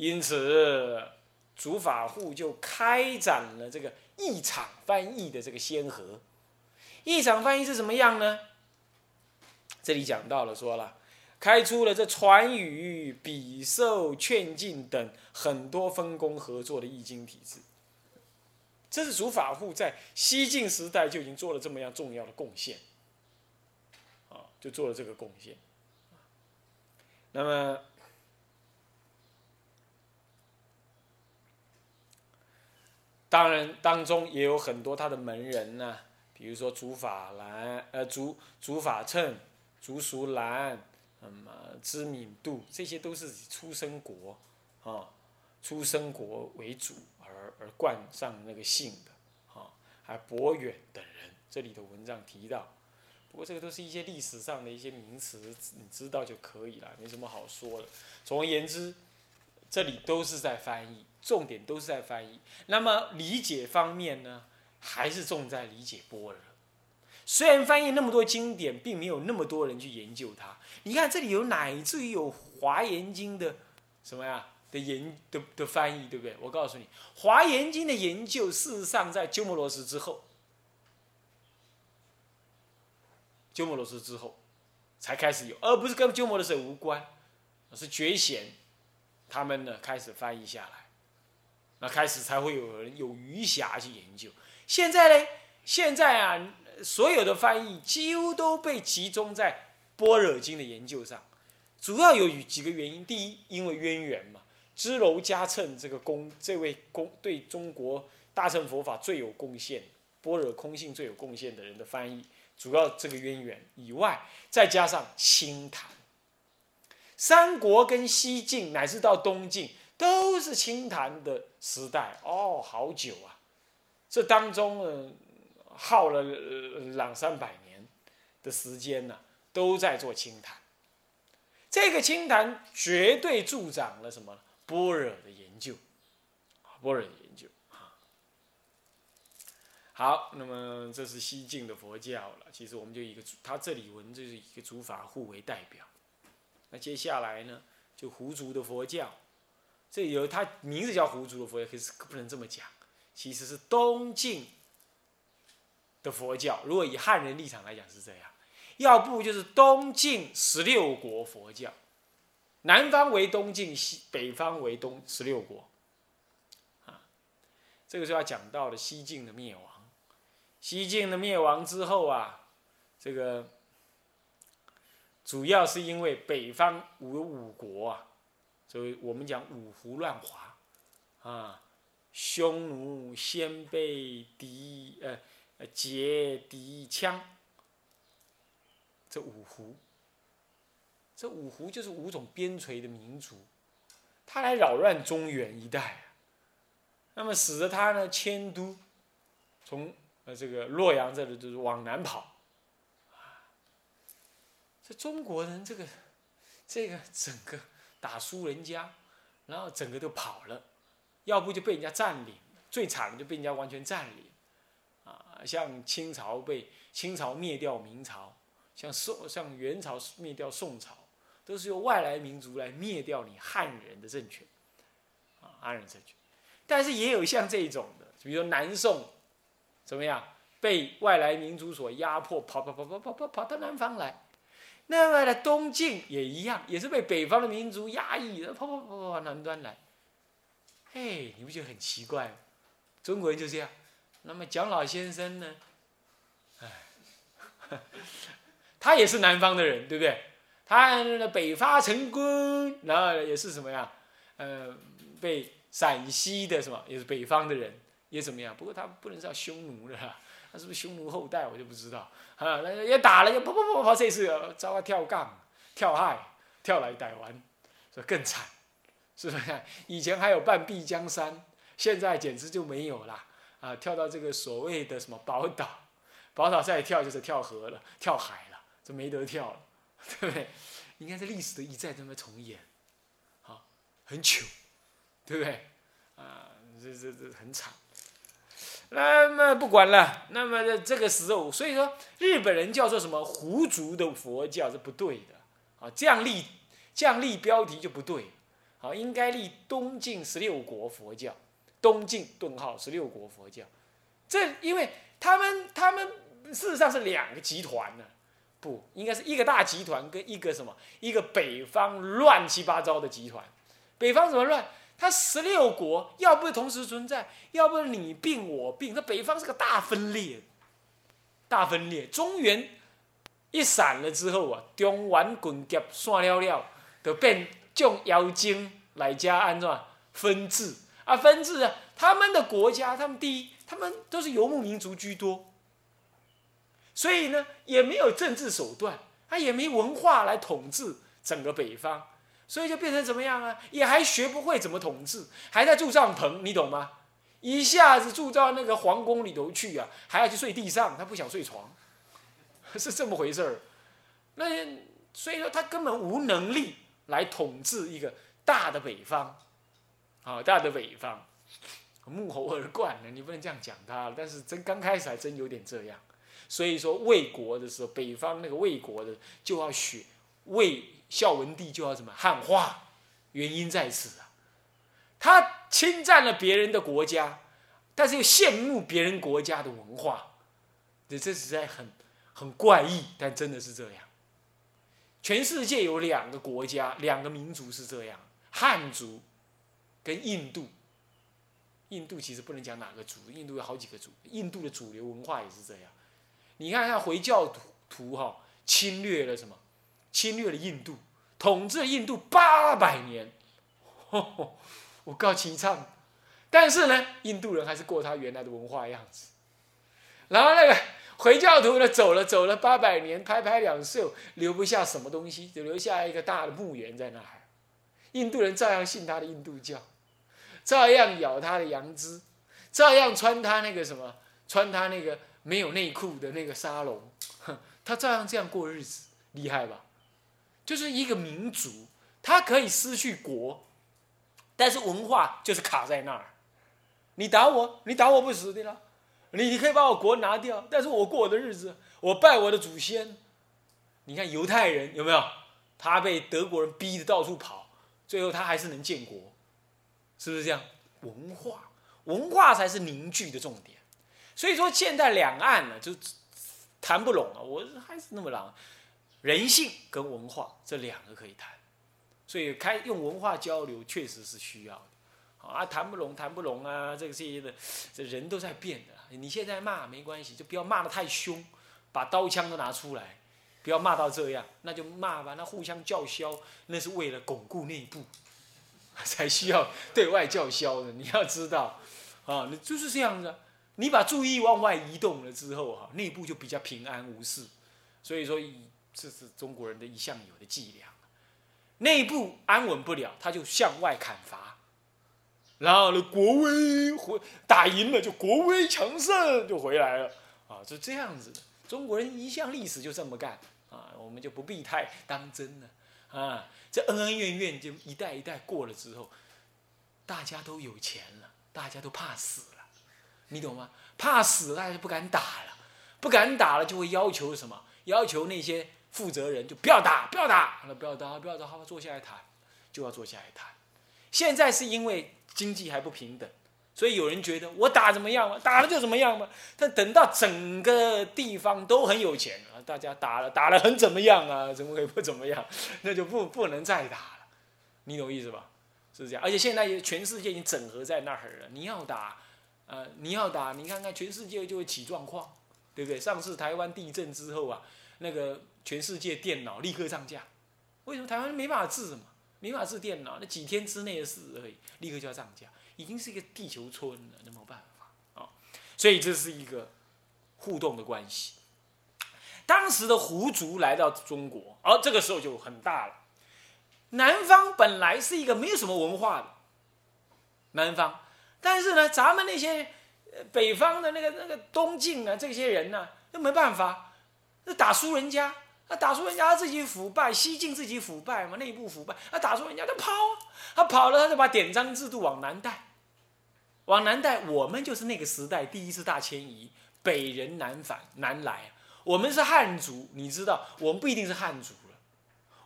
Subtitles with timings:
[0.00, 0.98] 因此，
[1.54, 6.18] 主法户就开展了这个一场翻译的这个先河。
[7.04, 8.38] 一场翻译是什么样呢？
[9.82, 10.96] 这里讲到了，说了，
[11.38, 17.58] 开出了这传语、比受、劝进等很多分工合作的易经体制。
[18.90, 22.78] 这是主法户在西晋时代就已经做了这么样重要的贡献，
[24.30, 25.54] 啊，就做了这个贡献。
[27.32, 27.78] 那么，
[33.30, 35.96] 当然当中也有很多他的门人呢，
[36.34, 39.34] 比如说主法兰，呃，主主法称、
[39.80, 40.76] 主属兰，
[41.22, 41.50] 嗯么
[41.82, 44.36] 知敏度，这些都是以出生国，
[44.84, 45.08] 啊，
[45.62, 46.94] 出生国为主。
[47.32, 49.70] 而而冠上那个姓的，啊，
[50.02, 52.66] 还博远等人，这里的文章提到，
[53.30, 57.88] 不过这个都是一些历史上的一些名词，你知道就可以了，没什么好说的。
[58.24, 58.92] 总而言之，
[59.70, 62.40] 这里都是在翻译，重点都是在翻译。
[62.66, 64.44] 那么理解方面呢，
[64.78, 66.36] 还是重在理解般若。
[67.26, 70.56] 虽然翻译那么多经典，并没有那么多人去研究它。
[70.84, 73.56] 你看这里有乃至于有华严经的
[74.02, 74.46] 什么呀？
[74.72, 76.36] 的研的的翻译对不对？
[76.40, 76.84] 我告诉你，
[77.16, 80.22] 《华严经》的研究事实上在鸠摩罗什之后，
[83.52, 84.38] 鸠摩罗什之后
[85.00, 87.04] 才开始有，而不是跟鸠摩罗什无关，
[87.74, 88.52] 是觉贤
[89.28, 90.79] 他们呢开始翻译下来，
[91.80, 94.30] 那开始才会有人有余暇去研究。
[94.66, 95.26] 现在呢，
[95.64, 99.52] 现在啊，所有的翻译几乎都被集中在
[99.96, 101.22] 《般若经》的研究上，
[101.80, 104.40] 主要有几个原因：第一，因为渊源嘛。
[104.76, 109.82] 支娄迦谶这个功，这位功对中国大乘佛法最有贡献，
[110.22, 112.24] 般若空性最有贡献的人的翻译，
[112.56, 115.90] 主要这个渊源以外，再加上清谈，
[117.14, 119.68] 三国跟西晋乃至到东晋
[120.00, 123.36] 都是清谈的时代哦，好久啊，
[124.08, 125.12] 这当中呢
[125.76, 126.22] 耗了
[126.94, 127.86] 两三百年
[128.42, 129.20] 的时间呢，
[129.52, 130.56] 都在做清谈，
[131.70, 134.40] 这个清谈绝对助长了什么？
[134.64, 135.74] 般若的研究，
[136.80, 137.92] 般若的研究啊。
[139.92, 142.46] 好，那么这是西晋的佛教了。
[142.50, 145.84] 其实我们就一个，他这里文就是一个主法互为代表。
[146.70, 147.62] 那接下来呢，
[147.94, 149.12] 就胡族的佛教，
[149.90, 152.64] 这有他名字叫胡族的佛教，可是不能这么讲，
[153.14, 154.46] 其实是东晋
[156.02, 156.60] 的佛教。
[156.64, 158.30] 如果以汉人立场来讲是这样，
[158.76, 161.72] 要不就是东晋十六国佛教。
[162.62, 165.66] 南方为东晋，西北方为东十六国，
[166.84, 167.00] 啊，
[167.88, 169.64] 这个是要讲到的西晋的灭亡。
[170.60, 172.48] 西晋的灭亡之后啊，
[173.00, 173.48] 这个
[175.24, 178.06] 主要是因为北方五五国啊，
[178.70, 180.56] 所以我们讲五胡乱华，
[181.28, 181.60] 啊，
[182.12, 185.18] 匈奴、鲜卑、狄呃
[185.58, 187.18] 呃羯、狄、羌，
[189.10, 189.74] 这五胡。
[191.16, 193.44] 这五胡就是五种边陲的民族，
[194.24, 196.04] 他来扰乱中原一带，
[197.14, 198.78] 那么使得他呢迁都，
[199.64, 199.92] 从
[200.26, 202.36] 呃这个洛阳这里就是往南跑，
[203.10, 203.50] 啊，
[204.82, 205.86] 这中国人这个
[206.66, 207.58] 这个整个
[208.00, 208.90] 打输人家，
[209.46, 210.62] 然后整个都跑了，
[211.24, 212.34] 要不就被人家占领，
[212.70, 214.24] 最惨的就被人家完全占领，
[215.04, 218.36] 啊，像清朝被清朝灭掉明朝，
[218.74, 220.96] 像宋像元朝灭掉宋朝。
[221.42, 224.46] 都是由外来民族来灭掉你汉人的政权，
[225.40, 226.14] 啊，汉人政权。
[226.64, 229.08] 但是也有像这种的，比如说南宋，
[229.84, 230.22] 怎么样
[230.60, 234.22] 被外来民族所压迫，跑跑跑跑跑跑跑到南方来。
[234.90, 239.78] 那么呢，东晋也一样，也是被北方的民族压抑，跑跑跑跑跑南端来。
[240.92, 242.32] 嘿，你不觉得很奇怪吗？
[243.00, 243.68] 中国人就这样。
[244.22, 245.54] 那么蒋老先生呢？
[246.58, 247.78] 哎，
[248.80, 250.24] 他也是南方的人，对不对？
[250.66, 253.92] 他北伐成功，然后也是什么呀？
[254.38, 254.76] 呃，
[255.20, 257.78] 被陕西的什么也是北方的人
[258.08, 258.56] 也怎么样？
[258.56, 259.96] 不过他不能叫匈奴的，
[260.52, 261.46] 他是不是匈奴后代？
[261.46, 262.10] 我就不知道。
[262.36, 264.26] 啊，那也打了，就跑跑跑跑，这次
[264.56, 265.40] 遭他跳杠、
[265.74, 266.18] 跳海、
[266.62, 267.42] 跳来台湾，
[267.92, 268.46] 所以更惨，
[269.16, 269.60] 是不是？
[269.86, 271.44] 以前还有半壁江山，
[271.76, 273.22] 现在简直就没有了
[273.60, 273.76] 啊！
[273.76, 275.68] 跳到这个所谓的什么宝岛，
[276.32, 279.60] 宝岛再跳就是跳河了、跳海了，就没得跳了。
[280.18, 280.48] 对不对？
[280.96, 282.58] 你看这历史的一再这么重演，
[283.42, 283.66] 好，
[284.04, 284.46] 很糗，
[285.26, 285.66] 对不对？
[286.16, 286.48] 啊，
[286.82, 287.70] 这这这很惨。
[288.92, 295.34] 那么不管了，那么在这个时候，所以说日本人叫做什么胡族的佛教是不对的
[295.78, 296.44] 啊，这样立
[296.92, 298.26] 这样立标题就不对
[298.78, 301.36] 好，应该立东晋十六国佛教，
[301.80, 303.62] 东晋顿号十六国佛教。
[304.26, 304.90] 这因为
[305.20, 306.08] 他们他们
[306.46, 308.04] 事实上是两个集团呢，
[308.58, 313.44] 不应该是一个大集团跟一个什么一个北方乱七八糟的集团。
[313.98, 314.66] 北方怎么乱？
[315.00, 320.42] 它十六国要不同时存在，要不你病我病，那北方是个大分裂，
[321.48, 322.06] 大分裂。
[322.08, 322.68] 中原
[323.50, 326.66] 一散了之后啊，中原滚结散了了，
[327.02, 329.80] 就变种妖精来加安怎
[330.12, 330.74] 分治
[331.06, 331.16] 啊？
[331.16, 331.74] 分治啊！
[331.96, 335.50] 他们的国家，他们第一，他们都是游牧民族居多，
[336.94, 338.98] 所以呢，也没有政治手段，
[339.30, 342.06] 他也没文化来统治整个北方。
[342.50, 343.56] 所以就变成怎么样啊？
[343.70, 346.90] 也还学不会怎么统治，还在住帐篷，你懂吗？
[347.40, 351.72] 一下子住到那个皇宫里头去啊，还要去睡地上，他不想睡床，
[352.74, 353.60] 是这么回事儿。
[354.34, 354.46] 那
[355.14, 356.74] 所以说他根本无能力
[357.06, 358.12] 来统治一个
[358.44, 359.38] 大的北方，
[360.24, 361.24] 啊，大的北方，
[362.06, 364.12] 木猴而冠呢，你不能这样讲他。
[364.16, 365.96] 但是真刚开始还真有点这样。
[366.48, 369.14] 所以说魏国的时候，北方那个魏国的
[369.44, 370.02] 就要学
[370.46, 370.82] 魏。
[371.10, 372.84] 孝文帝就要什么汉化，
[373.32, 374.30] 原因在此啊，
[375.18, 377.40] 他侵占了别人的国家，
[377.94, 380.36] 但是又羡慕别人国家的文化，
[381.08, 381.92] 这这实在很
[382.32, 384.04] 很怪异，但真的是这样。
[385.22, 388.18] 全世界有两个国家，两个民族是这样，
[388.50, 389.20] 汉族
[390.02, 390.68] 跟印度。
[391.90, 395.90] 印度其实不能讲哪个族，印度有好几个族，印度的主流文化也是这样。
[396.58, 399.58] 你看看回教徒徒哈侵略了什么？
[400.12, 400.98] 侵略了印度，
[401.38, 403.30] 统治了印度八百年，
[405.04, 405.86] 我告齐唱，
[406.50, 409.28] 但是呢，印度人还是过他原来的文化样子。
[410.28, 410.76] 然后那个
[411.16, 417.26] 回教徒呢，走了走了八百年，拍拍两袖，留不下什么东西，就留下一个大的墓园在那儿。
[418.12, 419.80] 印度人照样信他的印度教，
[420.64, 422.20] 照样咬他的羊脂，
[422.72, 424.16] 照样穿他那个什么，
[424.48, 427.12] 穿他那个没有内裤的那个沙龙，
[427.84, 429.84] 他照样这样过日子，厉害吧？
[430.64, 431.88] 就是一个民族，
[432.22, 433.66] 他可以失去国，
[434.56, 436.34] 但是文化就是卡在那儿。
[437.16, 438.80] 你打我，你打我不死的了。
[439.32, 443.16] 你你可以把我国拿掉，但是我过我的日子，我拜我的祖先。
[444.06, 445.22] 你看犹太人有没有？
[445.78, 447.70] 他被德国人逼的到处跑，
[448.06, 449.32] 最后他还是能建国，
[450.18, 450.60] 是不是这样？
[451.00, 451.70] 文化，
[452.04, 453.78] 文化才是凝聚的重点。
[454.34, 455.94] 所以说现在两岸呢就
[456.80, 458.54] 谈不拢了，我还是那么狼。
[459.22, 461.52] 人性跟文化这两个可以谈，
[462.26, 467.54] 所以开用文化交流确实是需要的，啊，谈不拢谈不拢啊，这个这些的，
[467.92, 469.16] 这人都在变的。
[469.16, 471.44] 你现在骂没关系，就不要骂的太凶，
[471.92, 473.18] 把刀枪都拿出来，
[473.62, 478.04] 不要骂到这样，那就骂吧，那互相叫嚣，那是为了巩固内部，
[479.04, 480.92] 才需要对外叫嚣的。
[480.92, 481.78] 你要知道，
[482.24, 483.34] 啊，你就是这样子，
[483.74, 487.46] 你把注意往外移动了之后，哈，内部就比较平安无事。
[488.02, 488.62] 所以说以。
[488.92, 490.88] 这是中国人的一向有的伎俩，
[491.78, 494.58] 内部安稳不了，他就向外砍伐，
[495.58, 500.12] 然后呢，国威回打赢了就国威强盛就回来了，
[500.48, 501.40] 啊，就这样子的。
[501.68, 503.38] 中国人一向历史就这么干，
[503.70, 509.08] 啊，我们就不必太当真了，啊，这恩恩怨怨就一代一代过了之后，
[510.04, 512.66] 大家都有钱了，大家都怕死了，
[513.28, 513.70] 你懂吗？
[513.96, 515.56] 怕死，大家就不敢打了，
[516.00, 517.64] 不敢打了就会要求什么？
[517.84, 518.68] 要求那些。
[518.90, 522.18] 负责人就不要打，不要打，了不要打，不要打，好，坐下来谈，
[522.72, 523.48] 就要坐下来谈。
[524.10, 526.28] 现在是因为经济还不平等，
[526.74, 529.28] 所以有人觉得我打怎么样嘛，打了就怎么样嘛。
[529.56, 534.52] 但等到整个地方都很有钱啊，大家打了打了很怎么样啊？
[534.52, 535.44] 怎么可以不怎么样？
[535.82, 537.26] 那就不不能再打了，
[537.84, 538.46] 你懂意思吧？
[538.96, 539.22] 是这样。
[539.22, 542.16] 而且现在全世界已经整合在那儿了，你要打，
[542.66, 545.32] 呃，你要打，你看看全世界就会起状况，
[545.74, 546.00] 对不对？
[546.00, 547.62] 上次台湾地震之后啊，
[548.00, 548.42] 那个。
[548.62, 550.22] 全世界电脑立刻涨价，
[550.84, 552.02] 为什么台湾没办法治嘛？
[552.40, 558.28] 没法治电脑，那几天之内的事而已，立刻就要涨价，已经是一个地球村了，那没办法啊。
[558.76, 559.70] 所以这是一个
[560.36, 561.36] 互动的关系。
[562.44, 565.94] 当时的胡族来到中国，而这个时候就很大了。
[566.90, 569.34] 南方本来是一个没有什么文化的
[570.52, 571.00] 南方，
[571.40, 572.74] 但是呢，咱们那些
[573.32, 576.89] 北方的那个那个东晋啊，这些人呢，那没办法，
[577.50, 578.32] 那打输人家。
[578.70, 581.92] 他打输人家，他自己腐败；西晋自己腐败嘛，内部腐败。
[582.08, 583.18] 他打输人家，他跑啊，
[583.56, 585.64] 他跑了，他就把典章制度往南带，
[586.66, 587.22] 往南带。
[587.26, 589.50] 我们就是那个时代第一次大迁移，
[589.82, 591.50] 北人南返南来。
[591.82, 594.76] 我们是汉族，你知道，我们不一定是汉族了。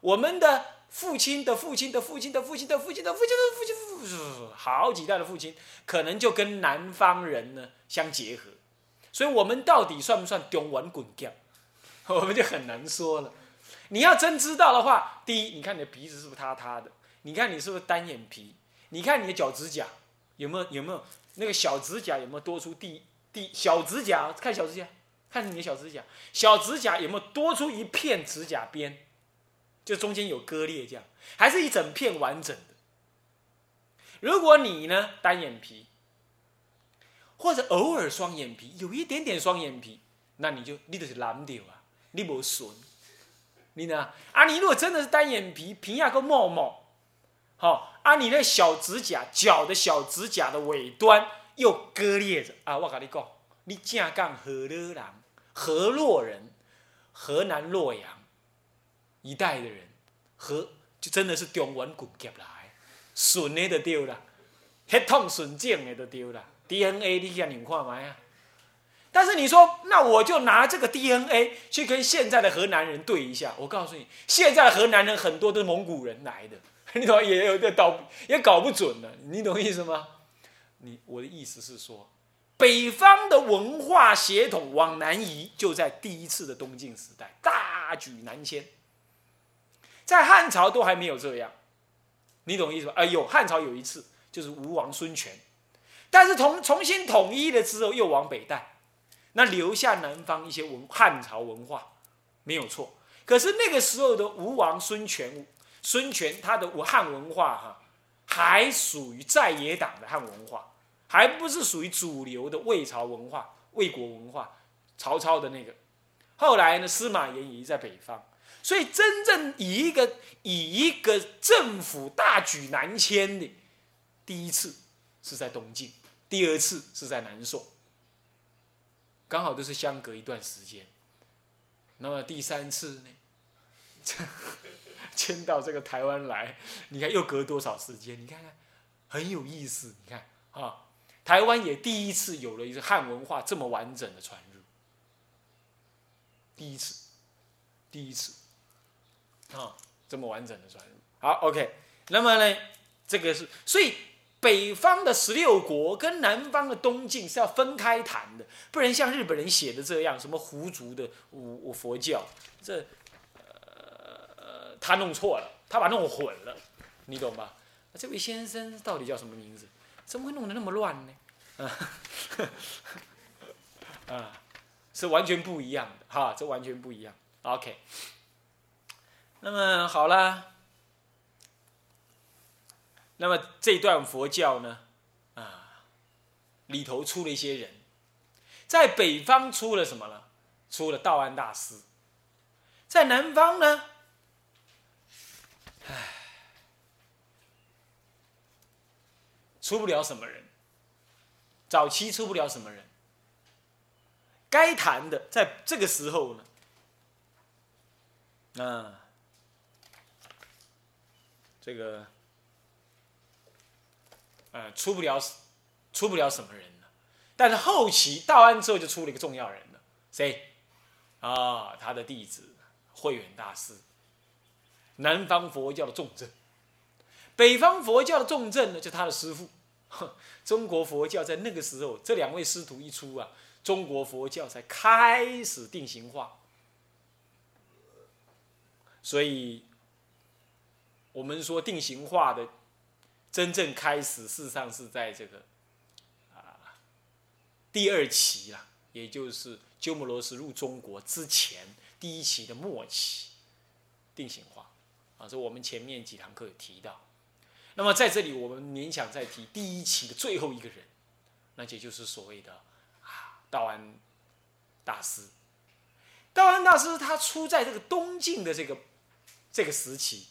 [0.02, 5.56] 我们的父亲的父亲的父亲的父亲的父亲的父亲的父亲，好几代的父亲，
[5.86, 8.50] 可能就跟南方人呢相结合。
[9.10, 11.30] 所以我们到底算不算中文滚教？
[12.06, 13.32] 我们就很难说了。
[13.88, 16.90] 你要真知道的话，第一，你看你的鼻子是不是塌塌的？
[17.22, 18.54] 你看你是不是单眼皮？
[18.90, 19.86] 你看你的脚趾甲
[20.36, 21.04] 有没有有没有
[21.36, 24.32] 那个小指甲有没有多出第第小指甲？
[24.32, 24.86] 看小指甲，
[25.30, 28.98] 看你的小指甲，小指甲有没有多出一片指甲边？
[29.84, 31.04] 就中间有割裂这样，
[31.36, 32.74] 还是一整片完整的？
[34.20, 35.86] 如果你呢单眼皮，
[37.36, 40.00] 或者偶尔双眼皮，有一点点双眼皮，
[40.38, 41.73] 那你就你就是蓝掉啊，
[42.14, 42.70] 你无顺。
[43.74, 44.10] 你呢？
[44.32, 46.84] 啊，你如果真的是单眼皮，皮下个毛毛，
[47.56, 52.78] 好，啊，你那小指甲，脚的小指甲的尾端又割裂着啊！
[52.78, 53.28] 我跟你讲，
[53.64, 55.04] 你正港河洛人，
[55.52, 56.52] 河洛人，
[57.12, 58.22] 河南洛阳
[59.22, 59.88] 一带的人，
[60.36, 60.68] 河
[61.00, 62.74] 就真的是中原滚夹来，
[63.16, 64.22] 顺的就丢了，
[64.86, 68.16] 血统纯正的就丢了，DNA 你去看你看麦啊！
[69.14, 73.54] 但是你说，那我就拿这个 DNA 去跟现在的河南人对一下。
[73.56, 76.56] 我告诉你，现在河南人很多都是蒙古人来的，
[76.98, 77.24] 你懂？
[77.24, 80.08] 也有的搞也搞不准的，你懂意思吗？
[80.78, 82.10] 你我的意思是说，
[82.56, 88.66] 北方的文化血统往南移，就在第一次的东晋时代大举南迁，
[90.04, 91.52] 在汉朝都还没有这样，
[92.46, 92.94] 你懂意思吧？
[92.96, 95.38] 哎呦，汉朝有一次就是吴王孙权，
[96.10, 98.72] 但是重重新统一了之后，又往北带。
[99.34, 101.92] 那留下南方一些文汉朝文化，
[102.42, 102.94] 没有错。
[103.24, 105.46] 可是那个时候的吴王孙权，
[105.82, 107.82] 孙权他的汉文化哈，
[108.26, 110.72] 还属于在野党的汉文化，
[111.06, 114.56] 还不是属于主流的魏朝文化、魏国文化。
[114.96, 115.74] 曹操的那个，
[116.36, 118.24] 后来呢，司马炎也在北方，
[118.62, 123.52] 所以真正以一个以一个政府大举南迁的，
[124.24, 124.72] 第一次
[125.20, 125.92] 是在东晋，
[126.28, 127.60] 第二次是在南宋。
[129.34, 130.86] 刚好都是相隔一段时间，
[131.98, 133.08] 那么第三次呢，
[135.16, 136.56] 迁到这个台湾来，
[136.90, 138.22] 你看又隔多少时间？
[138.22, 138.56] 你看看，
[139.08, 139.92] 很有意思。
[140.04, 140.84] 你看啊，
[141.24, 144.60] 台湾也第一次有了一个汉文化这么完整的传入，
[146.54, 147.08] 第一次，
[147.90, 148.34] 第一次，
[149.52, 149.74] 啊，
[150.08, 150.92] 这么完整的传入。
[151.18, 151.74] 好，OK，
[152.06, 152.56] 那么呢，
[153.08, 153.96] 这个是所以。
[154.44, 162.22] 北方的十六国跟南方的东晋是要分开谈的，不然像日本人写的这样，什么胡族的我佛教，
[162.60, 162.84] 这
[163.56, 166.54] 呃他弄错了，他把弄混了，
[167.06, 167.54] 你懂吧？
[167.94, 169.66] 这位先生到底叫什么名字？
[170.04, 171.70] 怎么会弄得那么乱呢？
[174.08, 174.30] 啊，
[174.92, 177.14] 是完全不一样的哈，这完全不一样。
[177.40, 177.78] OK，
[179.40, 180.53] 那么好了。
[183.16, 184.80] 那么这段佛教呢，
[185.34, 185.84] 啊，
[186.66, 187.70] 里头出了一些人，
[188.66, 190.24] 在北方出了什么呢？
[190.68, 191.80] 出了道安大师，
[192.88, 193.84] 在南方呢，
[195.86, 196.12] 唉，
[199.62, 200.48] 出不了什么人，
[201.68, 202.84] 早期出不了什么人。
[204.50, 206.34] 该谈的，在这个时候
[208.54, 209.00] 呢，啊，
[211.60, 212.08] 这个。
[214.54, 215.20] 呃，出不了，
[215.92, 216.88] 出不了什么人了。
[217.34, 219.80] 但是后期道安之后就出了一个重要人了，
[220.12, 220.54] 谁？
[221.18, 222.54] 啊，他的弟子
[222.92, 223.74] 慧远大师。
[224.96, 226.30] 南方佛教的重镇，
[227.34, 229.48] 北方佛教的重镇呢，就他的师父。
[230.44, 233.30] 中国佛教在那个时候，这两位师徒一出啊，
[233.64, 236.38] 中国佛教才开始定型化。
[239.02, 239.64] 所以，
[241.10, 242.48] 我们说定型化的。
[243.34, 245.42] 真正开始，事实上是在这个
[246.32, 246.78] 啊
[247.72, 251.66] 第二期啦，也就是鸠摩罗什入中国之前
[251.98, 253.30] 第一期的末期
[254.14, 254.70] 定型化
[255.18, 257.00] 啊，这我们前面几堂课有提到。
[257.74, 260.84] 那么在这里，我们勉强再提第一期的最后一个人，
[261.56, 262.62] 那也就是所谓的
[263.02, 263.96] 啊道安
[264.84, 265.26] 大师。
[266.32, 268.78] 道安大师他出在这个东晋的这个
[269.52, 270.28] 这个时期，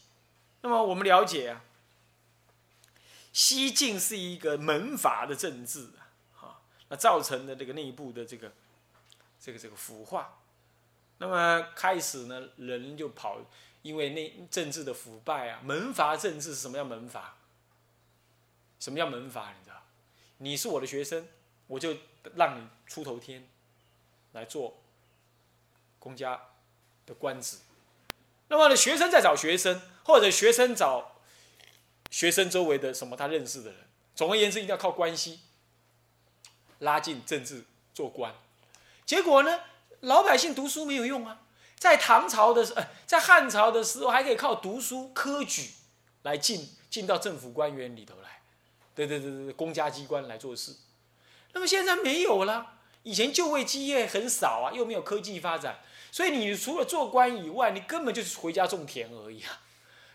[0.62, 1.62] 那么我们了解啊。
[3.34, 8.52] 西晋是一个门阀的政治啊，哈，那造成的这个内部的这个
[9.40, 10.38] 这个这个腐化，
[11.18, 13.40] 那么开始呢，人就跑，
[13.82, 17.36] 因为那政治的腐败啊，门阀政治是什么叫门阀？
[18.78, 19.52] 什么叫门阀？
[19.58, 19.82] 你知道？
[20.38, 21.26] 你是我的学生，
[21.66, 21.96] 我就
[22.36, 23.48] 让你出头天
[24.30, 24.80] 来做
[25.98, 26.40] 公家
[27.04, 27.58] 的官职。
[28.46, 31.13] 那么呢，学生在找学生，或者学生找
[32.14, 33.80] 学生周围的什么他认识的人。
[34.14, 35.40] 总而言之，一定要靠关系
[36.78, 38.32] 拉近政治做官。
[39.04, 39.62] 结果呢，
[40.02, 41.40] 老百姓读书没有用啊。
[41.76, 45.70] 在唐朝的时，呃，在汉朝的时候，还可以靠读书科举
[46.22, 48.42] 来进进到政府官员里头来，
[48.94, 50.76] 对对对对，公家机关来做事。
[51.52, 55.80] 那么现在没有了，以前就位基业很少啊，又没有科技发展，
[56.12, 59.62] 所以你除了做官以外，你根本就是回家种田而已啊，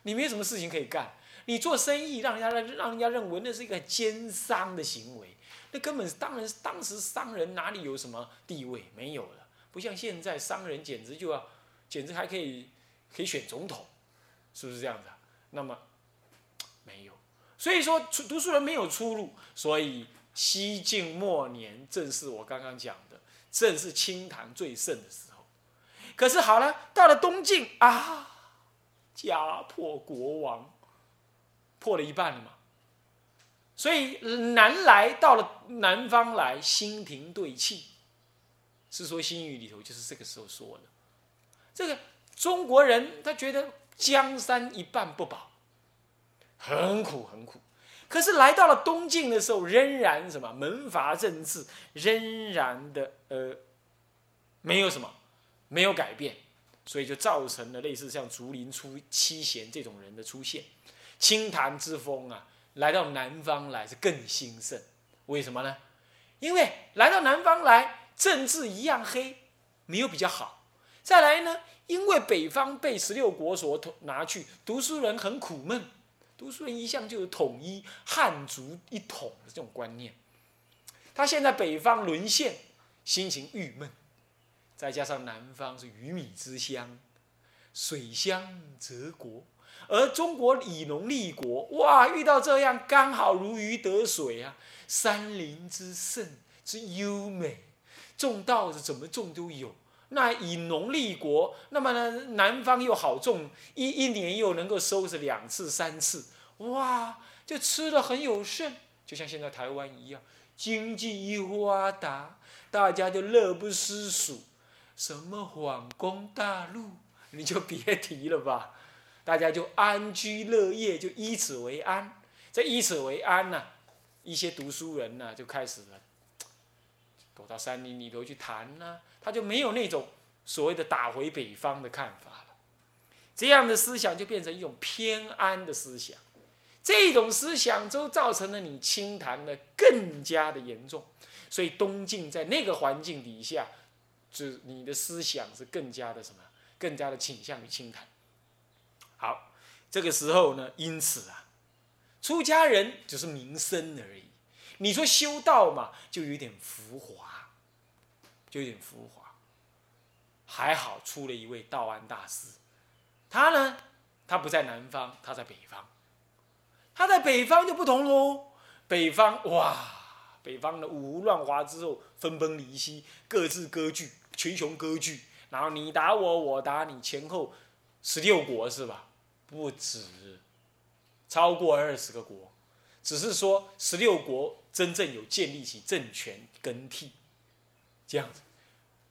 [0.03, 1.13] 你没有什么事情可以干。
[1.49, 5.35] 你做生意，让人家让人家认为那是一个奸商的行为，
[5.71, 9.47] 那根本当然当时商人哪里有什么地位，没有了。
[9.71, 11.47] 不像现在商人简直就要，
[11.89, 12.69] 简直还可以
[13.11, 13.83] 可以选总统，
[14.53, 15.09] 是不是这样子？
[15.49, 15.75] 那么
[16.83, 17.13] 没有，
[17.57, 19.33] 所以说读读书人没有出路。
[19.55, 23.19] 所以西晋末年正是我刚刚讲的，
[23.51, 25.47] 正是清谈最盛的时候。
[26.15, 28.37] 可是好了，到了东晋啊，
[29.15, 30.75] 家破国亡。
[31.79, 32.51] 破了一半了嘛，
[33.75, 34.17] 所以
[34.53, 37.85] 南来到了南方来，心停对气，
[38.91, 40.83] 是说新语里头就是这个时候说的。
[41.73, 41.97] 这个
[42.35, 45.51] 中国人他觉得江山一半不保，
[46.57, 47.61] 很苦很苦。
[48.09, 53.55] 可是来到了东晋的时候，仍然什么门阀政治仍然的呃
[54.61, 55.13] 没有什么
[55.67, 56.35] 没有改变，
[56.85, 60.63] 所以就造成了类似像竹林出七贤这种人的出现。
[61.19, 64.81] 清谈之风啊，来到南方来是更兴盛，
[65.25, 65.77] 为什么呢？
[66.39, 69.37] 因为来到南方来，政治一样黑，
[69.85, 70.65] 没有比较好。
[71.03, 75.83] 再来呢，因为北方被十六国所统拿去，读书人很苦闷，
[76.37, 80.13] 读书人一向就有统一汉族一统的这种观念。
[81.13, 82.55] 他现在北方沦陷，
[83.03, 83.91] 心情郁闷，
[84.77, 86.97] 再加上南方是鱼米之乡，
[87.73, 89.43] 水乡泽国。
[89.87, 94.55] 而中国以农立国，哇，遇到这样刚好如鱼得水啊！
[94.87, 97.63] 山林之盛之优美，
[98.17, 99.75] 种稻子怎么种都有。
[100.09, 106.25] 那以农立国，那么呢，南方又好种，一一年又能够收拾两次三次，
[106.57, 108.73] 哇，就吃的很有剩。
[109.05, 110.21] 就像现在台湾一样，
[110.57, 112.37] 经济一发达，
[112.71, 114.41] 大家就乐不思蜀。
[114.95, 116.91] 什么反攻大陆，
[117.31, 118.73] 你就别提了吧。
[119.29, 122.19] 大家就安居乐业，就以此为安。
[122.51, 123.67] 这以此为安呢，
[124.23, 126.01] 一些读书人呢就开始了，
[127.35, 130.07] 躲到山林里头去谈呢，他就没有那种
[130.47, 132.55] 所谓的打回北方的看法了。
[133.35, 136.17] 这样的思想就变成一种偏安的思想，
[136.81, 141.05] 这种思想就造成了你清谈的更加的严重。
[141.51, 143.67] 所以东晋在那个环境底下，
[144.31, 146.41] 就你的思想是更加的什么？
[146.79, 148.07] 更加的倾向于清谈。
[149.91, 151.45] 这个时候呢，因此啊，
[152.21, 154.25] 出家人只是名声而已。
[154.77, 157.49] 你说修道嘛，就有点浮华，
[158.49, 159.35] 就有点浮华。
[160.45, 162.47] 还好出了一位道安大师，
[163.29, 163.77] 他呢，
[164.27, 165.87] 他不在南方，他在北方。
[166.95, 168.51] 他在北方就不同喽，
[168.87, 169.77] 北方哇，
[170.41, 177.53] 北方的五胡乱华之后，分崩离析，各自割据，群雄割据，然后你打我，我打你，前后
[178.01, 179.08] 十六国是吧？
[179.49, 180.03] 不止，
[181.27, 182.51] 超过二十个国，
[183.01, 187.11] 只是说十六国真正有建立起政权更替，
[188.07, 188.41] 这样子，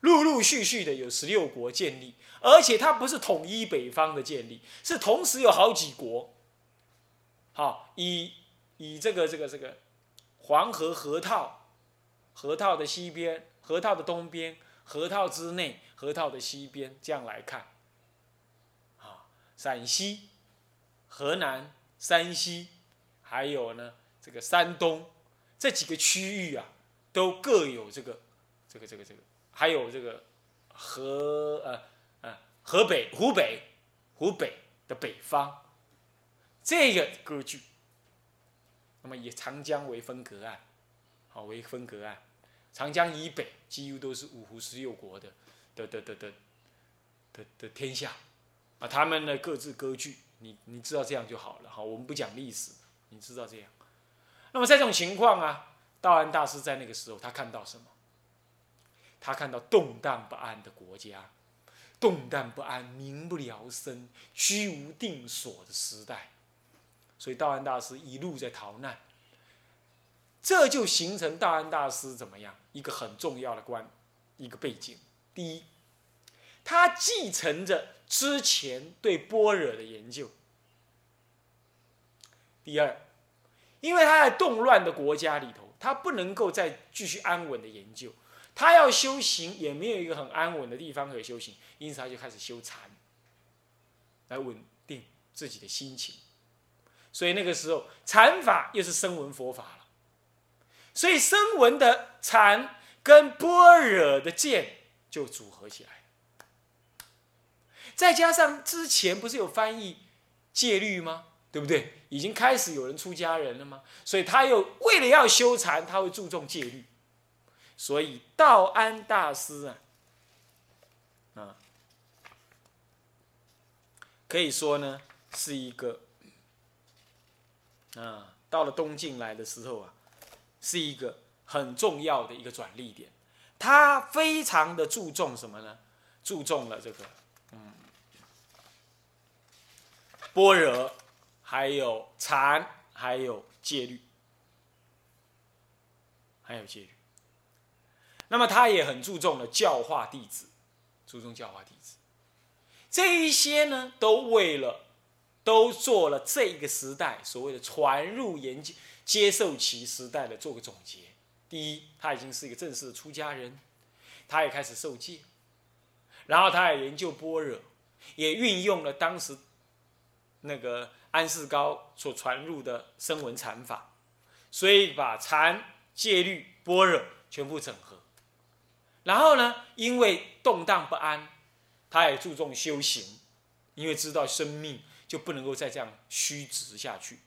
[0.00, 6.32] 陆陆续续的有十六国建立，而且它不是统一北方的建立，是同时有好几国。
[7.52, 8.32] 好，以
[8.76, 9.78] 以这个这个这个
[10.38, 11.66] 黄河河套，
[12.32, 17.66] 河套的西边，河套的东边，河套之内，河套的西边，这样来看。
[19.58, 20.28] 陕西、
[21.08, 22.68] 河南、山西，
[23.22, 23.92] 还有呢，
[24.22, 25.10] 这个山东
[25.58, 26.64] 这几个区域啊，
[27.12, 28.20] 都各有这个、
[28.68, 30.22] 这个、这个、这个，还有这个
[30.68, 31.82] 河呃
[32.20, 33.64] 呃河北、湖北、
[34.14, 35.52] 湖北的北方，
[36.62, 37.60] 这个割据。
[39.02, 40.60] 那么以长江为分隔岸，
[41.30, 42.16] 好为分隔岸，
[42.72, 45.32] 长江以北几乎都是五湖十六国的
[45.74, 46.32] 的的的的
[47.32, 48.12] 的的天下。
[48.78, 51.70] 啊，他们呢各自割据，你你知道这样就好了。
[51.70, 52.70] 好，我们不讲历史，
[53.08, 53.68] 你知道这样。
[54.52, 57.86] 那么在这种情况啊，道安大师在那个时候，他看到什么？
[59.20, 61.28] 他看到动荡不安的国家，
[61.98, 66.30] 动荡不安、民不聊生、居无定所的时代。
[67.18, 69.00] 所以道安大师一路在逃难，
[70.40, 73.90] 这就形成道安大师怎么样一个很重要的关
[74.36, 74.96] 一个背景。
[75.34, 75.64] 第一，
[76.62, 77.97] 他继承着。
[78.08, 80.30] 之前对般若的研究。
[82.64, 83.00] 第二，
[83.80, 88.12] 因为他在动乱的国家里头，他不能够再继续安稳的研究，
[88.54, 92.90] 他要修行也没有一个很安稳的地方可以修行，因此他就开始修禅，
[94.28, 96.14] 来稳定自己的心情。
[97.12, 99.86] 所以那个时候，禅法又是声闻佛法了。
[100.94, 104.78] 所以声闻的禅跟般若的见
[105.10, 105.97] 就组合起来。
[107.98, 109.98] 再加上之前不是有翻译
[110.52, 111.24] 戒律吗？
[111.50, 112.04] 对不对？
[112.10, 113.82] 已经开始有人出家人了吗？
[114.04, 116.84] 所以他又为了要修禅，他会注重戒律。
[117.76, 119.78] 所以道安大师啊，
[121.34, 121.56] 啊，
[124.28, 125.02] 可以说呢
[125.34, 126.02] 是一个。
[127.96, 129.92] 啊，到了东晋来的时候啊，
[130.60, 133.10] 是一个很重要的一个转捩点。
[133.58, 135.80] 他非常的注重什么呢？
[136.22, 137.04] 注重了这个，
[137.52, 137.72] 嗯，
[140.34, 140.94] 般若，
[141.42, 144.00] 还有禅，还有戒律，
[146.42, 146.90] 还有戒律。
[148.28, 150.46] 那么他也很注重了教化弟子，
[151.06, 151.96] 注重教化弟子。
[152.90, 154.84] 这一些呢，都为了。
[155.44, 158.74] 都做了这个时代所谓的传入研究、
[159.06, 160.98] 接受其时代的做个总结。
[161.48, 163.58] 第一，他已经是一个正式的出家人，
[164.28, 165.20] 他也开始受戒，
[166.26, 167.58] 然后他也研究般若，
[168.16, 169.38] 也运用了当时
[170.42, 173.94] 那个安世高所传入的声闻禅法，
[174.50, 177.98] 所以把禅、戒律、般若全部整合。
[179.04, 181.28] 然后呢，因为动荡不安，
[181.90, 183.20] 他也注重修行，
[183.74, 184.82] 因为知道生命。
[185.08, 187.20] 就不能够再这样虚直下去，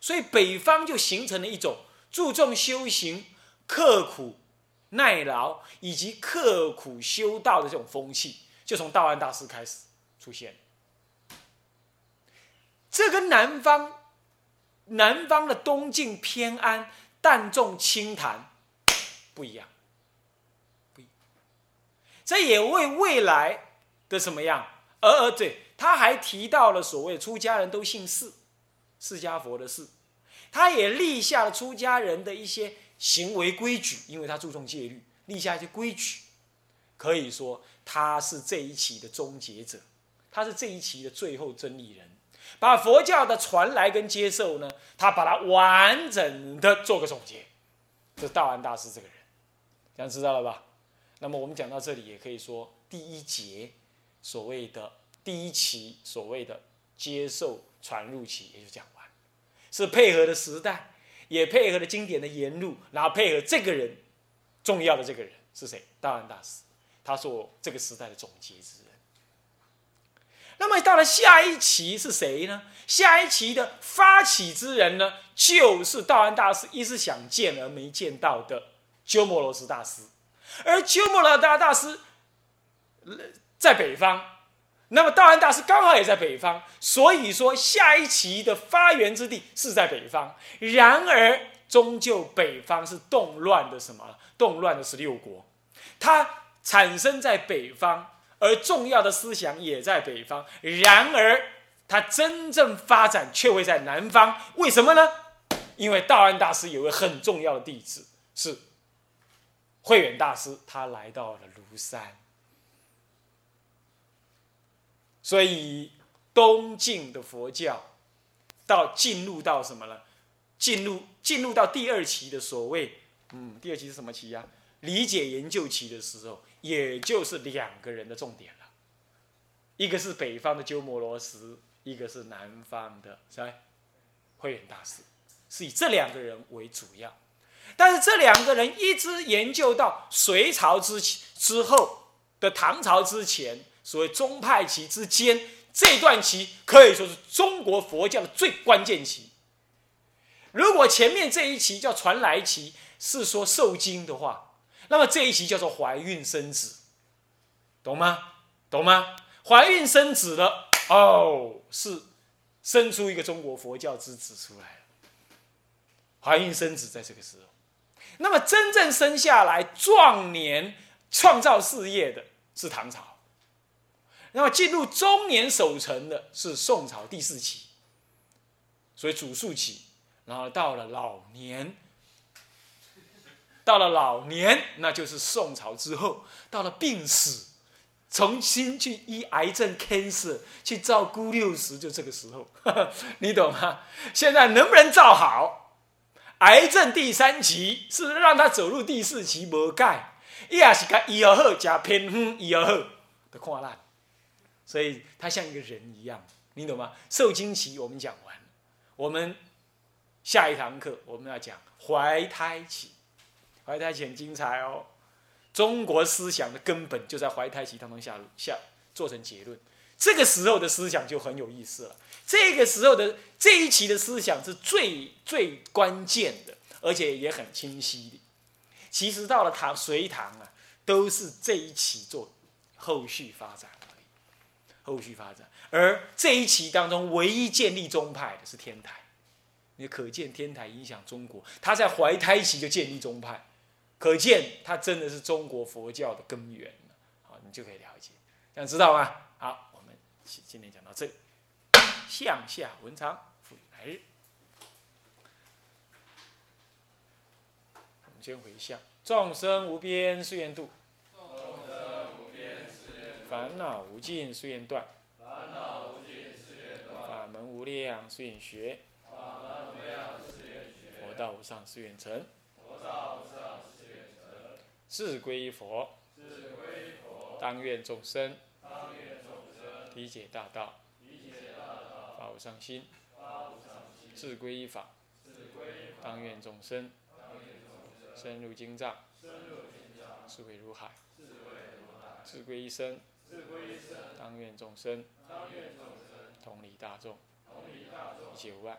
[0.00, 3.26] 所以北方就形成了一种注重修行、
[3.66, 4.38] 刻苦
[4.90, 9.86] 耐劳以及刻苦修道的这种风气，就从道安大师开始
[10.20, 10.54] 出现。
[12.94, 13.92] 这跟南方
[14.84, 18.52] 南方的东晋偏安、淡重清谈
[19.34, 19.66] 不一样，
[20.92, 21.10] 不一样，
[22.24, 23.72] 这也为未来
[24.08, 24.64] 的什么样？
[25.00, 25.62] 而而对。
[25.76, 28.32] 他还提到了所谓出家人都姓释，
[29.00, 29.88] 释迦佛的释，
[30.52, 36.20] 他也立下了出家人的一些行为规矩，因为他注重戒律，立下一些规矩，
[36.96, 39.80] 可以说他是这一期的终结者，
[40.30, 42.13] 他是这一期的最后真理人，
[42.58, 47.44] 把佛教的传来跟接受呢，他把它完整的做个总结，
[48.16, 49.16] 这道安大师这个人，
[49.96, 50.64] 这样知道了吧？
[51.20, 53.72] 那么我们讲到这里，也可以说第一节
[54.22, 54.92] 所谓的。
[55.24, 56.60] 第一期所谓的
[56.98, 59.06] 接受传入期也就讲完，
[59.72, 60.90] 是配合的时代，
[61.28, 63.96] 也配合了经典的言录，然后配合这个人
[64.62, 65.82] 重要的这个人是谁？
[65.98, 66.60] 道安大师，
[67.02, 68.93] 他说这个时代的总结之人。
[70.58, 72.62] 那么到了下一期是谁呢？
[72.86, 78.62] 下一期的发起之人呢，就是道安大师一直想见而没见到的
[79.04, 80.02] 鸠摩罗什大师，
[80.64, 82.00] 而鸠摩罗大大师
[83.58, 84.22] 在北方。
[84.88, 90.36] 那么道安大师刚好也在北方，所以说下一期的发源之地是在北方。
[90.60, 94.16] 然而，终究北方是动乱的什么？
[94.36, 95.44] 动乱的十六国，
[95.98, 96.28] 它
[96.62, 98.13] 产生在北方，
[98.44, 100.44] 而重要的思想也在北方。
[100.60, 101.40] 然而，
[101.88, 104.38] 它真正发展却会在南方。
[104.56, 105.08] 为什么呢？
[105.76, 108.58] 因为道安大师有个很重要的弟子是
[109.80, 112.18] 慧远大师，他来到了庐山。
[115.22, 115.92] 所以，
[116.34, 117.94] 东晋的佛教
[118.66, 120.04] 到进入到什么了？
[120.58, 123.00] 进入进入到第二期的所谓，
[123.32, 124.44] 嗯，第二期是什么期呀？
[124.84, 128.66] 理解研究期的时候，也就是两个人的重点了。
[129.76, 133.54] 一个是北方的鸠摩罗什，一个是南方的谁？
[134.38, 135.02] 慧远大师，
[135.50, 137.16] 是以这两个人为主要。
[137.76, 143.64] 但是这两个人一直研究到隋朝之之后的唐朝之前。
[143.86, 145.38] 所谓宗派期之间
[145.70, 149.28] 这段期可以说是中国佛教的最关键期。
[150.52, 154.53] 如果前面这一期叫传来期，是说受精的话，
[154.88, 156.76] 那么这一期叫做怀孕生子，
[157.82, 158.32] 懂吗？
[158.70, 159.16] 懂吗？
[159.46, 162.02] 怀孕生子了，哦，是
[162.62, 164.80] 生出一个中国佛教之子出来了。
[166.20, 167.44] 怀孕生子在这个时候，
[168.18, 170.74] 那么真正生下来壮年
[171.10, 173.18] 创造事业的是唐朝。
[174.32, 177.66] 那么进入中年守成的是宋朝第四期，
[178.96, 179.82] 所以主数期，
[180.24, 181.76] 然后到了老年，
[183.64, 187.46] 到了老年，那就是宋朝之后，到了病死，
[188.10, 192.46] 重新去医癌症 cancer，去照顾六十，就这个时候，
[193.20, 193.80] 你懂吗？
[194.12, 195.76] 现在能不能照好？
[196.38, 199.46] 癌症第三期是让他走入第四期？
[199.46, 200.14] 魔改，
[200.50, 202.66] 伊也是甲医好，加偏方医好，
[203.30, 203.80] 的看烂。
[204.66, 206.92] 所以他像一个人一样，你懂吗？
[207.08, 208.34] 受精期我们讲完，
[208.96, 209.36] 我们
[210.22, 212.93] 下一堂课我们要讲怀胎期，
[213.66, 214.86] 怀胎期很精彩哦。
[215.52, 218.58] 中国思想的根本就在怀胎期当中下下
[218.92, 219.56] 做成结论，
[219.96, 221.96] 这个时候的思想就很有意思了。
[222.26, 228.20] 这个时候的这一期的思想是最最关键的，而且也很清晰的。
[228.90, 230.52] 其实到了唐隋唐啊，
[230.84, 232.32] 都是这一期做
[232.74, 234.04] 后续发展而已，
[234.82, 235.48] 后续发展。
[235.70, 239.02] 而这一期当中，唯一建立宗派的是天台，
[239.76, 243.46] 你可见天台影响中国，他在怀胎期就建立宗派。
[244.04, 246.70] 可见，它真的是中国佛教的根源。
[247.22, 248.10] 好，你就可以了解，
[248.54, 249.10] 想知道吗？
[249.38, 251.12] 好，我们今天讲到这里，
[252.06, 254.02] 向下文长复来日。
[257.72, 260.68] 我们先回向：众生无边誓愿度，
[263.30, 264.86] 烦恼无尽誓愿断，
[265.18, 267.08] 烦恼无尽，寺院断。
[267.08, 268.80] 法门无量誓愿学，
[271.00, 272.26] 佛道无上誓愿成。
[274.88, 275.98] 自归佛，
[277.40, 278.36] 当愿众生。
[279.94, 280.74] 理解大道，
[282.18, 282.82] 发无上心；
[284.14, 284.90] 自归法，
[286.02, 286.90] 当愿众生。
[288.16, 288.96] 深入经藏，
[290.26, 290.88] 智慧如海；
[292.24, 293.00] 智归一生，
[294.18, 295.04] 当愿众生。
[296.42, 297.18] 同理大众，
[298.32, 298.78] 一切无碍。